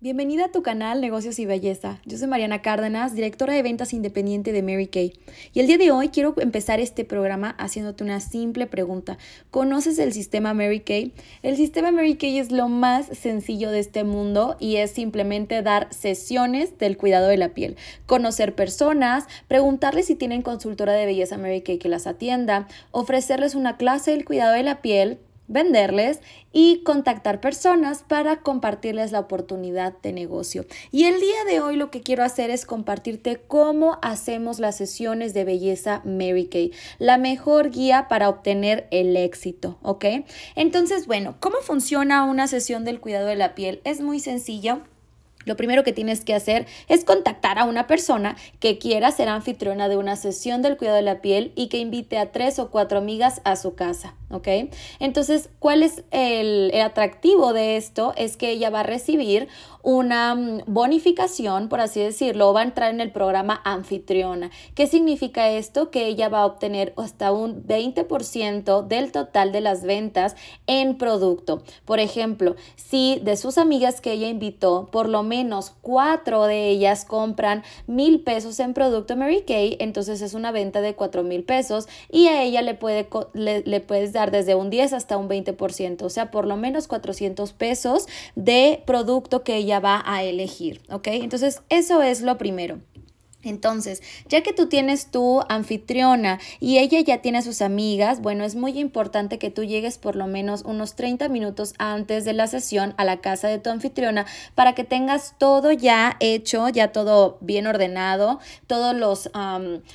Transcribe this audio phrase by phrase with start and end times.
[0.00, 1.98] Bienvenida a tu canal Negocios y Belleza.
[2.04, 5.12] Yo soy Mariana Cárdenas, directora de ventas independiente de Mary Kay.
[5.52, 9.18] Y el día de hoy quiero empezar este programa haciéndote una simple pregunta.
[9.50, 11.14] ¿Conoces el sistema Mary Kay?
[11.42, 15.92] El sistema Mary Kay es lo más sencillo de este mundo y es simplemente dar
[15.92, 21.62] sesiones del cuidado de la piel, conocer personas, preguntarles si tienen consultora de belleza Mary
[21.62, 25.18] Kay que las atienda, ofrecerles una clase del cuidado de la piel
[25.48, 26.20] venderles
[26.52, 30.66] y contactar personas para compartirles la oportunidad de negocio.
[30.92, 35.34] Y el día de hoy lo que quiero hacer es compartirte cómo hacemos las sesiones
[35.34, 40.04] de belleza Mary Kay, la mejor guía para obtener el éxito, ¿ok?
[40.54, 43.80] Entonces, bueno, ¿cómo funciona una sesión del cuidado de la piel?
[43.84, 44.82] Es muy sencillo
[45.48, 49.88] lo primero que tienes que hacer es contactar a una persona que quiera ser anfitriona
[49.88, 52.98] de una sesión del cuidado de la piel y que invite a tres o cuatro
[52.98, 54.48] amigas a su casa, ¿ok?
[55.00, 58.12] Entonces, ¿cuál es el, atractivo de esto?
[58.16, 59.48] Es que ella va a recibir
[59.82, 64.50] una mm, bonificación, por así decirlo, o va a entrar en el programa anfitriona.
[64.74, 65.90] ¿Qué significa esto?
[65.90, 71.62] Que ella va a obtener hasta un 20% del total de las ventas en producto.
[71.84, 77.04] Por ejemplo, si de sus amigas que ella invitó, por lo menos cuatro de ellas
[77.04, 81.88] compran mil pesos en producto Mary Kay, entonces es una venta de cuatro mil pesos
[82.10, 86.30] y a ella le, puede, le, puedes desde un 10 hasta un 20%, o sea,
[86.30, 91.08] por lo menos 400 pesos de producto que ella va a elegir, ¿ok?
[91.08, 92.78] Entonces, eso es lo primero.
[93.48, 98.44] Entonces, ya que tú tienes tu anfitriona y ella ya tiene a sus amigas, bueno,
[98.44, 102.46] es muy importante que tú llegues por lo menos unos 30 minutos antes de la
[102.46, 107.38] sesión a la casa de tu anfitriona para que tengas todo ya hecho, ya todo
[107.40, 109.30] bien ordenado, todos los,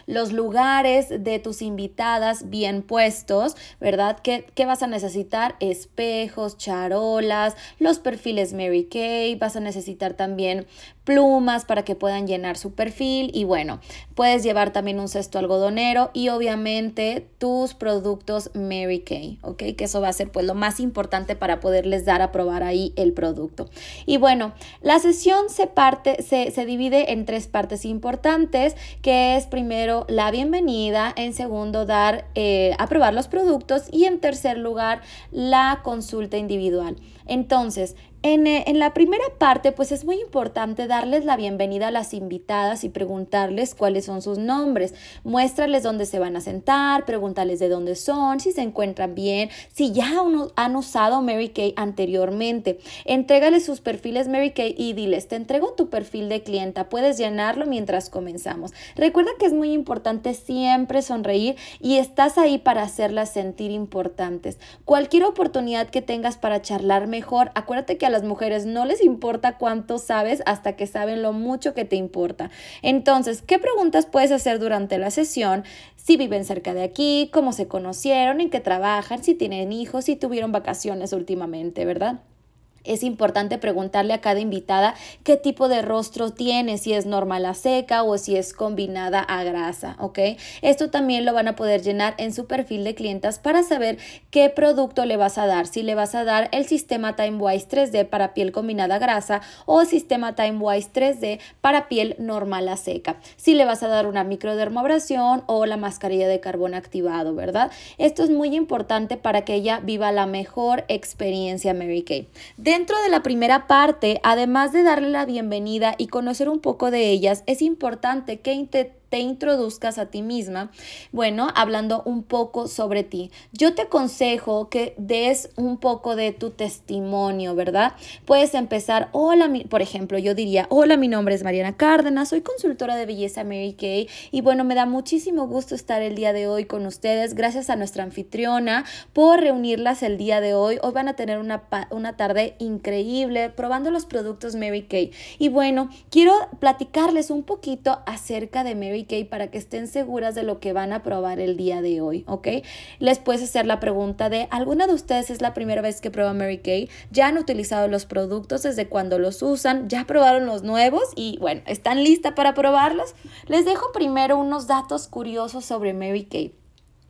[0.07, 4.19] los lugares de tus invitadas bien puestos, ¿verdad?
[4.21, 5.55] ¿Qué, ¿Qué vas a necesitar?
[5.59, 10.65] Espejos, charolas, los perfiles Mary Kay, vas a necesitar también
[11.03, 13.79] plumas para que puedan llenar su perfil y bueno,
[14.15, 19.63] puedes llevar también un cesto algodonero y obviamente tus productos Mary Kay, ¿ok?
[19.77, 22.93] Que eso va a ser pues lo más importante para poderles dar a probar ahí
[22.95, 23.69] el producto.
[24.05, 29.47] Y bueno, la sesión se parte, se, se divide en tres partes importantes, que es
[29.47, 35.01] primero la bienvenida, en segundo dar eh, a probar los productos y en tercer lugar
[35.31, 36.95] la consulta individual.
[37.25, 37.95] Entonces,
[38.25, 42.85] eh, en, la primera parte, pues es muy importante darles la bienvenida a las invitadas
[42.85, 44.93] y preguntarles cuáles son sus nombres.
[45.25, 49.91] Muéstrales dónde se van a sentar, pregúntales de dónde son, si se encuentran bien, si
[49.91, 50.23] ya
[50.55, 52.79] han usado Mary Kay anteriormente.
[53.03, 57.65] Entrégales sus perfiles Mary Kay y diles, te entrego tu perfil de clienta, puedes llenarlo
[57.65, 58.71] mientras comenzamos.
[58.95, 64.59] Recuerda que es muy importante siempre sonreír y estás ahí para hacerlas sentir importantes.
[64.85, 69.57] Cualquier oportunidad que tengas para charlar mejor, acuérdate que a las mujeres no les importa
[69.57, 72.49] cuánto sabes hasta que saben lo mucho que te importa.
[72.81, 75.65] Entonces, ¿qué preguntas puedes hacer durante la sesión?
[75.97, 80.15] Si viven cerca de aquí, cómo se conocieron, en qué trabajan, si tienen hijos, si
[80.15, 82.21] tuvieron vacaciones últimamente, ¿verdad?
[82.83, 87.53] Es importante preguntarle a cada invitada qué tipo de rostro tiene, si es normal a
[87.53, 90.19] seca o si es combinada a grasa, ¿ok?
[90.61, 93.97] Esto también lo van a poder llenar en su perfil de clientas para saber
[94.31, 98.07] qué producto le vas a dar, si le vas a dar el sistema TimeWise 3D
[98.07, 103.17] para piel combinada a grasa o el sistema TimeWise 3D para piel normal a seca,
[103.37, 107.71] si le vas a dar una microdermabrasión o la mascarilla de carbón activado, ¿verdad?
[107.97, 112.27] Esto es muy importante para que ella viva la mejor experiencia Mary Kay.
[112.75, 117.11] Dentro de la primera parte, además de darle la bienvenida y conocer un poco de
[117.11, 118.53] ellas, es importante que
[119.13, 120.71] te introduzcas a ti misma,
[121.11, 123.29] bueno, hablando un poco sobre ti.
[123.51, 127.93] Yo te aconsejo que des un poco de tu testimonio, ¿verdad?
[128.25, 132.95] Puedes empezar, hola, por ejemplo, yo diría, hola, mi nombre es Mariana Cárdenas, soy consultora
[132.95, 136.65] de belleza Mary Kay y bueno, me da muchísimo gusto estar el día de hoy
[136.65, 140.79] con ustedes, gracias a nuestra anfitriona por reunirlas el día de hoy.
[140.81, 145.11] Hoy van a tener una, una tarde increíble probando los productos Mary Kay.
[145.37, 150.59] Y bueno, quiero platicarles un poquito acerca de Mary para que estén seguras de lo
[150.59, 152.47] que van a probar el día de hoy, ¿ok?
[152.99, 156.33] Les puedes hacer la pregunta de, ¿alguna de ustedes es la primera vez que prueba
[156.33, 156.89] Mary Kay?
[157.11, 159.89] ¿Ya han utilizado los productos desde cuando los usan?
[159.89, 161.03] ¿Ya probaron los nuevos?
[161.15, 163.15] Y bueno, ¿están listas para probarlos?
[163.47, 166.62] Les dejo primero unos datos curiosos sobre Mary Kay.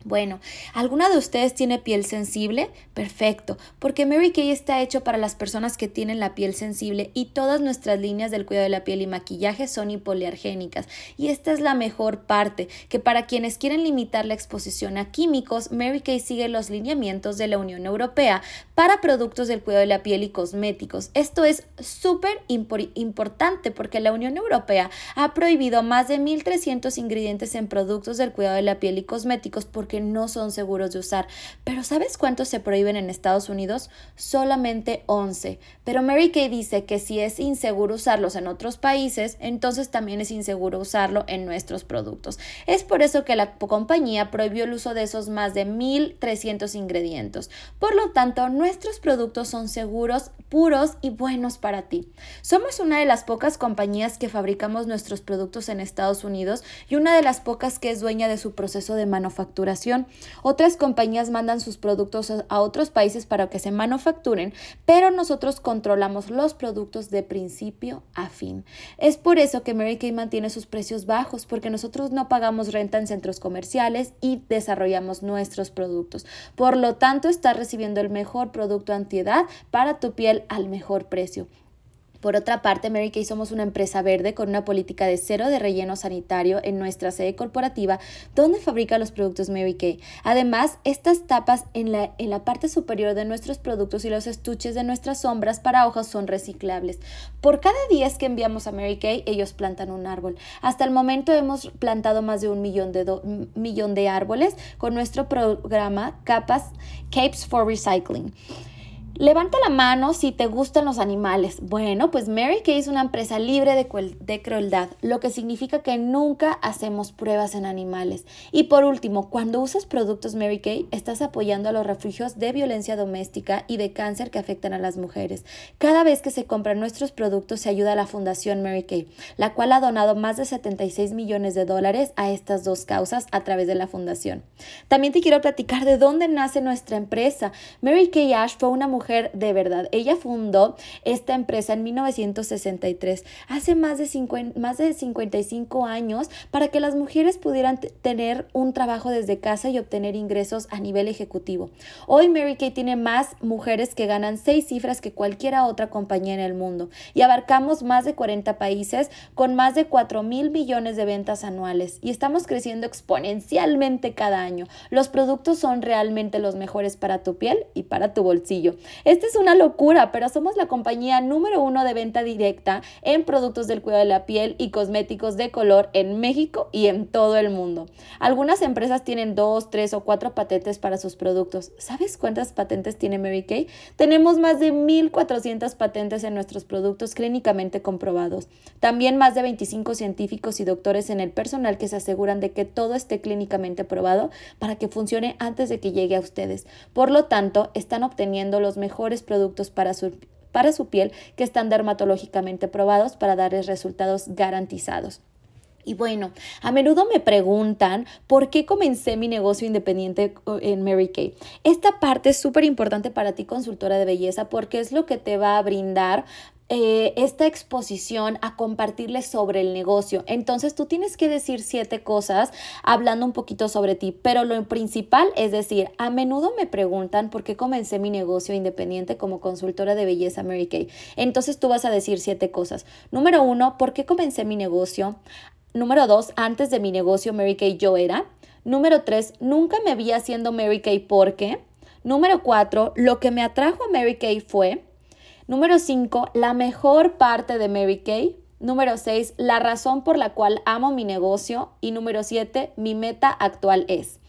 [0.04, 0.38] Bueno,
[0.74, 2.70] ¿alguna de ustedes tiene piel sensible?
[2.92, 7.26] Perfecto, porque Mary Kay está hecho para las personas que tienen la piel sensible y
[7.26, 10.88] todas nuestras líneas del cuidado de la piel y maquillaje son hipoalergénicas.
[11.16, 15.72] Y esta es la mejor parte, que para quienes quieren limitar la exposición a químicos,
[15.72, 18.42] Mary Kay sigue los lineamientos de la Unión Europea
[18.74, 21.12] para productos del cuidado de la piel y cosméticos.
[21.14, 27.68] Esto es súper importante porque la Unión Europea ha prohibido más de 1.300 ingredientes en
[27.68, 31.26] productos del cuidado de la piel y cosméticos porque no son seguros de usar.
[31.64, 33.90] Pero ¿sabes cuántos se prohíben en Estados Unidos?
[34.16, 35.58] Solamente 11.
[35.84, 40.30] Pero Mary Kay dice que si es inseguro usarlos en otros países, entonces también es
[40.30, 42.38] inseguro usarlo en nuestros productos.
[42.66, 47.50] Es por eso que la compañía prohibió el uso de esos más de 1.300 ingredientes.
[47.78, 52.08] Por lo tanto, nuestros productos son seguros, puros y buenos para ti.
[52.42, 57.14] Somos una de las pocas compañías que fabricamos nuestros productos en Estados Unidos y una
[57.14, 59.83] de las pocas que es dueña de su proceso de manufacturación
[60.42, 64.52] otras compañías mandan sus productos a otros países para que se manufacturen,
[64.86, 68.64] pero nosotros controlamos los productos de principio a fin.
[68.98, 72.98] Es por eso que Mary Kay mantiene sus precios bajos, porque nosotros no pagamos renta
[72.98, 76.26] en centros comerciales y desarrollamos nuestros productos.
[76.54, 81.46] Por lo tanto, estás recibiendo el mejor producto antiedad para tu piel al mejor precio.
[82.24, 85.58] Por otra parte, Mary Kay somos una empresa verde con una política de cero de
[85.58, 88.00] relleno sanitario en nuestra sede corporativa
[88.34, 90.00] donde fabrica los productos Mary Kay.
[90.22, 94.74] Además, estas tapas en la, en la parte superior de nuestros productos y los estuches
[94.74, 96.98] de nuestras sombras para hojas son reciclables.
[97.42, 100.38] Por cada 10 que enviamos a Mary Kay, ellos plantan un árbol.
[100.62, 103.04] Hasta el momento hemos plantado más de un millón de,
[103.54, 106.70] millón de árboles con nuestro programa Capas
[107.10, 108.32] Capes for Recycling.
[109.16, 111.58] Levanta la mano si te gustan los animales.
[111.62, 115.98] Bueno, pues Mary Kay es una empresa libre de, de, crueldad, lo que significa que
[115.98, 118.24] nunca hacemos pruebas en animales.
[118.50, 122.96] Y por último, cuando usas productos Mary Kay, estás apoyando a los refugios de violencia
[122.96, 125.44] doméstica y de cáncer que afectan a las mujeres.
[125.78, 129.06] Cada vez que se compran nuestros productos, se ayuda a la Fundación Mary Kay,
[129.36, 133.44] la cual ha donado más de 76 millones de dólares a estas dos causas a
[133.44, 134.42] través de la fundación.
[134.88, 137.52] También te quiero platicar de dónde nace nuestra empresa.
[137.80, 139.88] Mary Kay Ash fue una mujer de verdad.
[139.92, 146.68] Ella fundó esta empresa en 1963, hace más de, 50, más de 55 años, para
[146.68, 151.70] que las mujeres pudieran tener un trabajo desde casa y obtener ingresos a nivel ejecutivo.
[152.06, 156.40] Hoy Mary Kay tiene más mujeres que ganan seis cifras que cualquier otra compañía en
[156.40, 161.04] el mundo y abarcamos más de 40 países con más de 4 mil millones de
[161.04, 164.66] ventas anuales y estamos creciendo exponencialmente cada año.
[164.90, 168.74] Los productos son realmente los mejores para tu piel y para tu bolsillo.
[169.04, 173.66] Esta es una locura, pero somos la compañía número uno de venta directa en productos
[173.66, 177.50] del cuidado de la piel y cosméticos de color en México y en todo el
[177.50, 177.86] mundo.
[178.20, 181.72] Algunas empresas tienen dos, tres o cuatro patentes para sus productos.
[181.78, 183.68] ¿Sabes cuántas patentes tiene Mary Kay?
[183.96, 188.48] Tenemos más de 1.400 patentes en nuestros productos clínicamente comprobados.
[188.80, 192.64] También más de 25 científicos y doctores en el personal que se aseguran de que
[192.64, 196.66] todo esté clínicamente probado para que funcione antes de que llegue a ustedes.
[196.92, 200.12] Por lo tanto, están obteniendo los mejores productos para su,
[200.52, 205.22] para su piel que están dermatológicamente probados para darles resultados garantizados.
[205.84, 206.32] Y bueno,
[206.62, 211.34] a menudo me preguntan por qué comencé mi negocio independiente en Mary Kay.
[211.62, 215.36] Esta parte es súper importante para ti, consultora de belleza, porque es lo que te
[215.36, 216.24] va a brindar
[216.70, 220.24] eh, esta exposición a compartirles sobre el negocio.
[220.26, 222.52] Entonces tú tienes que decir siete cosas
[222.82, 227.44] hablando un poquito sobre ti, pero lo principal es decir, a menudo me preguntan por
[227.44, 230.88] qué comencé mi negocio independiente como consultora de belleza Mary Kay.
[231.16, 232.86] Entonces tú vas a decir siete cosas.
[233.10, 235.16] Número uno, ¿por qué comencé mi negocio?
[235.74, 238.24] Número dos, antes de mi negocio Mary Kay yo era.
[238.64, 241.60] Número tres, nunca me vi haciendo Mary Kay porque.
[242.04, 244.82] Número cuatro, lo que me atrajo a Mary Kay fue.
[245.46, 248.36] Número 5, la mejor parte de Mary Kay.
[248.60, 251.72] Número 6, la razón por la cual amo mi negocio.
[251.82, 254.20] Y número 7, mi meta actual es.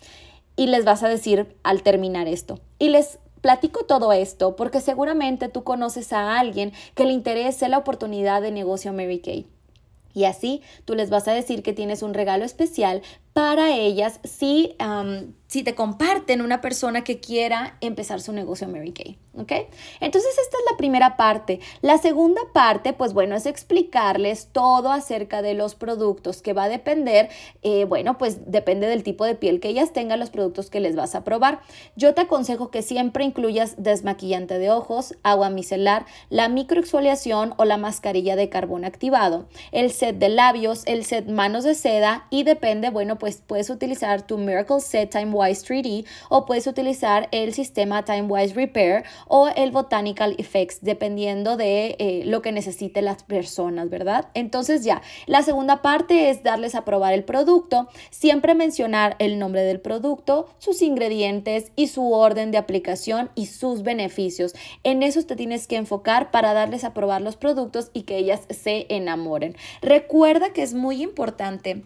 [0.57, 2.59] Y les vas a decir al terminar esto.
[2.79, 7.77] Y les platico todo esto porque seguramente tú conoces a alguien que le interese la
[7.77, 9.47] oportunidad de negocio Mary Kay.
[10.13, 13.03] Y así tú les vas a decir que tienes un regalo especial
[13.35, 14.77] para ellas si
[15.47, 19.51] si te comparten una persona que quiera empezar su negocio Mary Kay, ¿ok?
[20.01, 21.61] Entonces esta es la primera parte.
[21.81, 26.69] La segunda parte, pues bueno, es explicarles todo acerca de los productos que va a
[26.69, 27.29] depender,
[27.61, 30.95] eh, bueno, pues depende del tipo de piel que ellas tengan, los productos que les
[30.95, 31.61] vas a probar.
[31.95, 37.77] Yo te aconsejo que siempre incluyas desmaquillante de ojos, agua micelar, la microexfoliación o la
[37.77, 42.89] mascarilla de carbón activado, el set de labios, el set manos de seda y depende,
[42.89, 48.05] bueno, pues pues puedes utilizar tu Miracle Set TimeWise 3D o puedes utilizar el sistema
[48.05, 54.27] TimeWise Repair o el Botanical Effects, dependiendo de eh, lo que necesiten las personas, ¿verdad?
[54.35, 59.63] Entonces ya, la segunda parte es darles a probar el producto, siempre mencionar el nombre
[59.63, 64.53] del producto, sus ingredientes y su orden de aplicación y sus beneficios.
[64.83, 68.41] En eso te tienes que enfocar para darles a probar los productos y que ellas
[68.51, 69.55] se enamoren.
[69.81, 71.81] Recuerda que es muy importante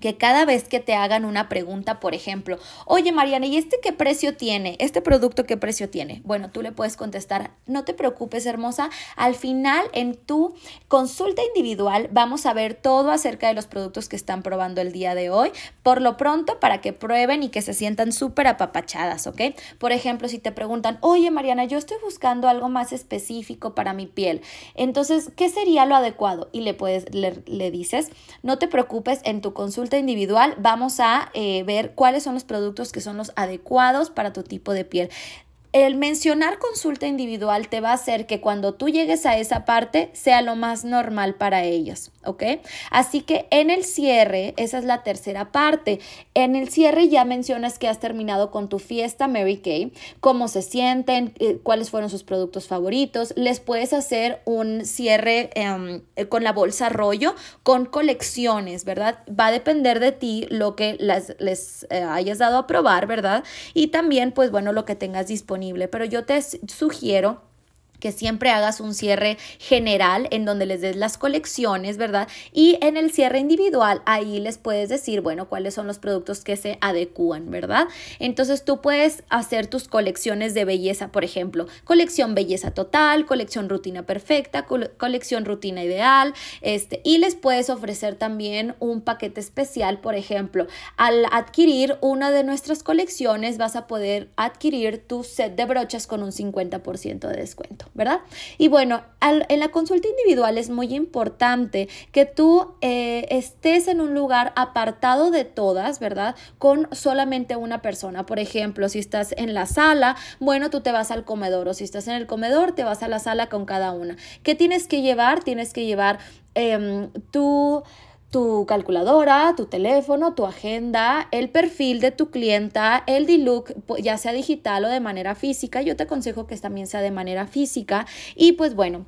[0.00, 3.92] que cada vez que te hagan una pregunta, por ejemplo, oye Mariana, ¿y este qué
[3.92, 4.76] precio tiene?
[4.78, 6.22] ¿Este producto qué precio tiene?
[6.24, 10.54] Bueno, tú le puedes contestar, no te preocupes hermosa, al final en tu
[10.88, 15.14] consulta individual vamos a ver todo acerca de los productos que están probando el día
[15.14, 15.52] de hoy,
[15.82, 19.40] por lo pronto para que prueben y que se sientan súper apapachadas, ¿ok?
[19.78, 24.06] Por ejemplo, si te preguntan, oye Mariana, yo estoy buscando algo más específico para mi
[24.06, 24.42] piel,
[24.74, 26.48] entonces, ¿qué sería lo adecuado?
[26.52, 28.10] Y le puedes, le, le dices,
[28.42, 32.92] no te preocupes en tu consulta individual vamos a eh, ver cuáles son los productos
[32.92, 35.10] que son los adecuados para tu tipo de piel
[35.72, 40.10] el mencionar consulta individual te va a hacer que cuando tú llegues a esa parte
[40.14, 42.42] sea lo más normal para ellos, ¿ok?
[42.90, 46.00] Así que en el cierre, esa es la tercera parte.
[46.34, 50.62] En el cierre ya mencionas que has terminado con tu fiesta Mary Kay, cómo se
[50.62, 53.34] sienten, eh, cuáles fueron sus productos favoritos.
[53.36, 59.18] Les puedes hacer un cierre em, eh, con la bolsa rollo con colecciones, ¿verdad?
[59.28, 63.44] Va a depender de ti lo que les eh, hayas dado a probar, ¿verdad?
[63.74, 65.57] Y también, pues bueno, lo que tengas disponible
[65.88, 67.47] pero yo te sugiero
[68.00, 72.28] que siempre hagas un cierre general en donde les des las colecciones, ¿verdad?
[72.52, 76.56] Y en el cierre individual, ahí les puedes decir, bueno, cuáles son los productos que
[76.56, 77.88] se adecúan, ¿verdad?
[78.18, 84.04] Entonces tú puedes hacer tus colecciones de belleza, por ejemplo, colección belleza total, colección rutina
[84.04, 90.66] perfecta, colección rutina ideal, este, y les puedes ofrecer también un paquete especial, por ejemplo,
[90.96, 96.22] al adquirir una de nuestras colecciones vas a poder adquirir tu set de brochas con
[96.22, 97.87] un 50% de descuento.
[97.94, 98.20] ¿Verdad?
[98.58, 104.14] Y bueno, en la consulta individual es muy importante que tú eh, estés en un
[104.14, 106.36] lugar apartado de todas, ¿verdad?
[106.58, 108.26] Con solamente una persona.
[108.26, 111.84] Por ejemplo, si estás en la sala, bueno, tú te vas al comedor o si
[111.84, 114.16] estás en el comedor, te vas a la sala con cada una.
[114.42, 115.42] ¿Qué tienes que llevar?
[115.42, 116.18] Tienes que llevar
[116.54, 117.82] eh, tu
[118.30, 124.32] tu calculadora, tu teléfono, tu agenda, el perfil de tu clienta, el D-Look, ya sea
[124.32, 125.80] digital o de manera física.
[125.82, 128.06] Yo te aconsejo que también sea de manera física.
[128.34, 129.06] Y pues bueno,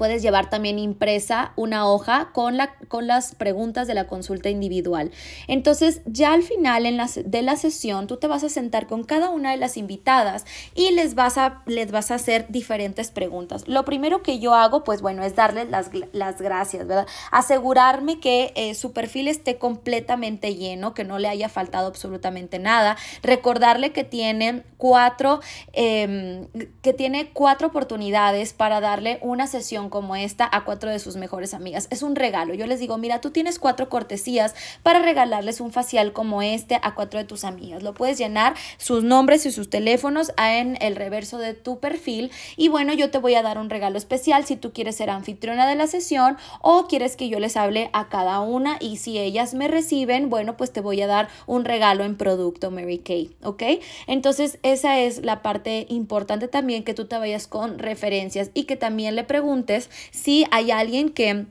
[0.00, 5.10] puedes llevar también impresa una hoja con, la, con las preguntas de la consulta individual.
[5.46, 9.28] Entonces, ya al final en de la sesión, tú te vas a sentar con cada
[9.28, 13.68] una de las invitadas y les vas a, les vas a hacer diferentes preguntas.
[13.68, 17.06] Lo primero que yo hago, pues bueno, es darles las, las gracias, ¿verdad?
[17.30, 22.96] Asegurarme que eh, su perfil esté completamente lleno, que no le haya faltado absolutamente nada.
[23.22, 25.40] Recordarle que tienen cuatro,
[25.74, 26.46] em,
[26.80, 31.52] que tiene cuatro oportunidades para darle una sesión como esta a cuatro de sus mejores
[31.52, 31.88] amigas.
[31.90, 32.54] Es un regalo.
[32.54, 36.94] Yo les digo, mira, tú tienes cuatro cortesías para regalarles un facial como este a
[36.94, 37.82] cuatro de tus amigas.
[37.82, 42.30] Lo puedes llenar sus nombres y sus teléfonos en el reverso de tu perfil.
[42.56, 45.66] Y bueno, yo te voy a dar un regalo especial si tú quieres ser anfitriona
[45.66, 49.54] de la sesión o quieres que yo les hable a cada una y si ellas
[49.54, 53.62] me reciben, bueno, pues te voy a dar un regalo en producto Mary Kay, ¿ok?
[54.06, 58.76] Entonces, esa es la parte importante también que tú te vayas con referencias y que
[58.76, 59.79] también le preguntes
[60.10, 61.46] si hay alguien que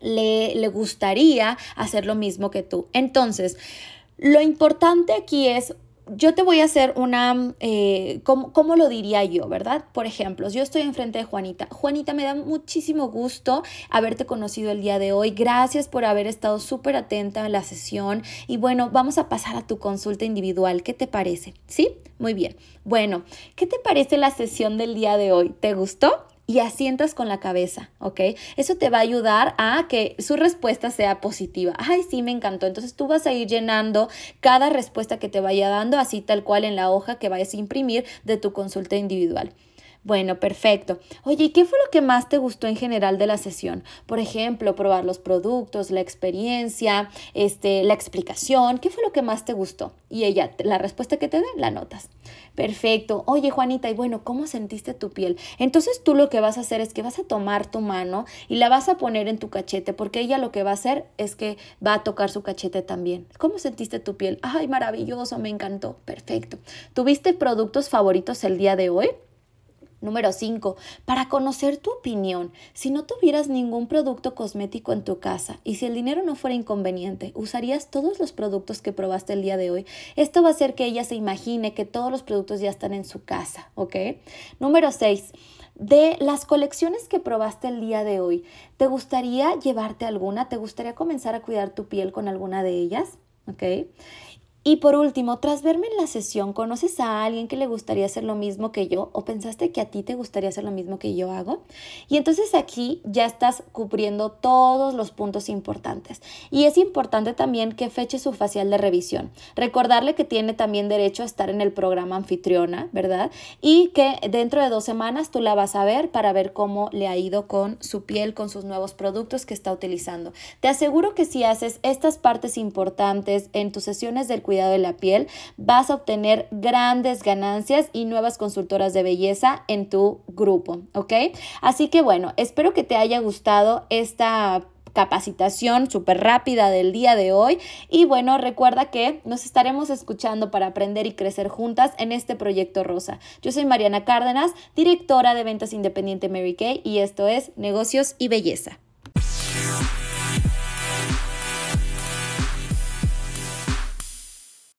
[0.00, 2.86] le, le gustaría hacer lo mismo que tú.
[2.92, 3.58] Entonces,
[4.16, 5.74] lo importante aquí es
[6.14, 9.84] yo te voy a hacer una, eh, ¿cómo, lo diría yo, verdad?
[9.92, 11.66] Por ejemplo, yo estoy enfrente de Juanita.
[11.70, 15.30] Juanita, me da muchísimo gusto haberte conocido el día de hoy.
[15.30, 18.22] Gracias por haber estado súper atenta en la sesión.
[18.46, 20.84] Y bueno, vamos a pasar a tu consulta individual.
[20.84, 21.54] ¿Qué te parece?
[21.66, 21.90] ¿Sí?
[22.18, 22.56] Muy bien.
[22.84, 23.24] Bueno,
[23.56, 25.50] ¿qué te parece la sesión del día de hoy?
[25.58, 26.26] ¿Te gustó?
[26.46, 28.20] Y asientas con la cabeza, ¿ok?
[28.56, 31.74] Eso te va a ayudar a que su respuesta sea positiva.
[31.78, 32.66] Ay, sí, me encantó.
[32.66, 34.08] Entonces tú vas a ir llenando
[34.40, 37.56] cada respuesta que te vaya dando, así tal cual en la hoja que vayas a
[37.56, 39.52] imprimir de tu consulta individual.
[40.06, 41.00] Bueno, perfecto.
[41.24, 43.82] Oye, ¿y qué fue lo que más te gustó en general de la sesión?
[44.06, 48.78] Por ejemplo, probar los productos, la experiencia, este, la explicación.
[48.78, 49.94] ¿Qué fue lo que más te gustó?
[50.08, 52.08] Y ella, la respuesta que te dé, la notas.
[52.54, 53.24] Perfecto.
[53.26, 55.38] Oye, Juanita, y bueno, ¿cómo sentiste tu piel?
[55.58, 58.58] Entonces tú lo que vas a hacer es que vas a tomar tu mano y
[58.58, 61.34] la vas a poner en tu cachete, porque ella lo que va a hacer es
[61.34, 63.26] que va a tocar su cachete también.
[63.38, 64.38] ¿Cómo sentiste tu piel?
[64.42, 65.96] Ay, maravilloso, me encantó.
[66.04, 66.58] Perfecto.
[66.94, 69.08] ¿Tuviste productos favoritos el día de hoy?
[70.00, 70.76] Número 5.
[71.04, 75.86] Para conocer tu opinión, si no tuvieras ningún producto cosmético en tu casa y si
[75.86, 79.86] el dinero no fuera inconveniente, ¿usarías todos los productos que probaste el día de hoy?
[80.16, 83.04] Esto va a hacer que ella se imagine que todos los productos ya están en
[83.04, 83.96] su casa, ¿ok?
[84.60, 85.32] Número 6.
[85.74, 88.44] De las colecciones que probaste el día de hoy,
[88.78, 90.48] ¿te gustaría llevarte alguna?
[90.48, 93.18] ¿Te gustaría comenzar a cuidar tu piel con alguna de ellas?
[93.46, 93.62] ¿Ok?
[94.68, 98.24] Y por último, tras verme en la sesión, ¿conoces a alguien que le gustaría hacer
[98.24, 101.14] lo mismo que yo o pensaste que a ti te gustaría hacer lo mismo que
[101.14, 101.62] yo hago?
[102.08, 106.20] Y entonces aquí ya estás cubriendo todos los puntos importantes.
[106.50, 109.30] Y es importante también que feche su facial de revisión.
[109.54, 113.30] Recordarle que tiene también derecho a estar en el programa anfitriona, ¿verdad?
[113.60, 117.06] Y que dentro de dos semanas tú la vas a ver para ver cómo le
[117.06, 120.32] ha ido con su piel, con sus nuevos productos que está utilizando.
[120.58, 125.28] Te aseguro que si haces estas partes importantes en tus sesiones del de la piel,
[125.56, 131.12] vas a obtener grandes ganancias y nuevas consultoras de belleza en tu grupo, ¿ok?
[131.60, 137.30] Así que bueno, espero que te haya gustado esta capacitación súper rápida del día de
[137.30, 137.58] hoy.
[137.90, 142.82] Y bueno, recuerda que nos estaremos escuchando para aprender y crecer juntas en este proyecto
[142.82, 143.20] Rosa.
[143.42, 148.28] Yo soy Mariana Cárdenas, directora de ventas independiente Mary Kay, y esto es Negocios y
[148.28, 148.78] Belleza.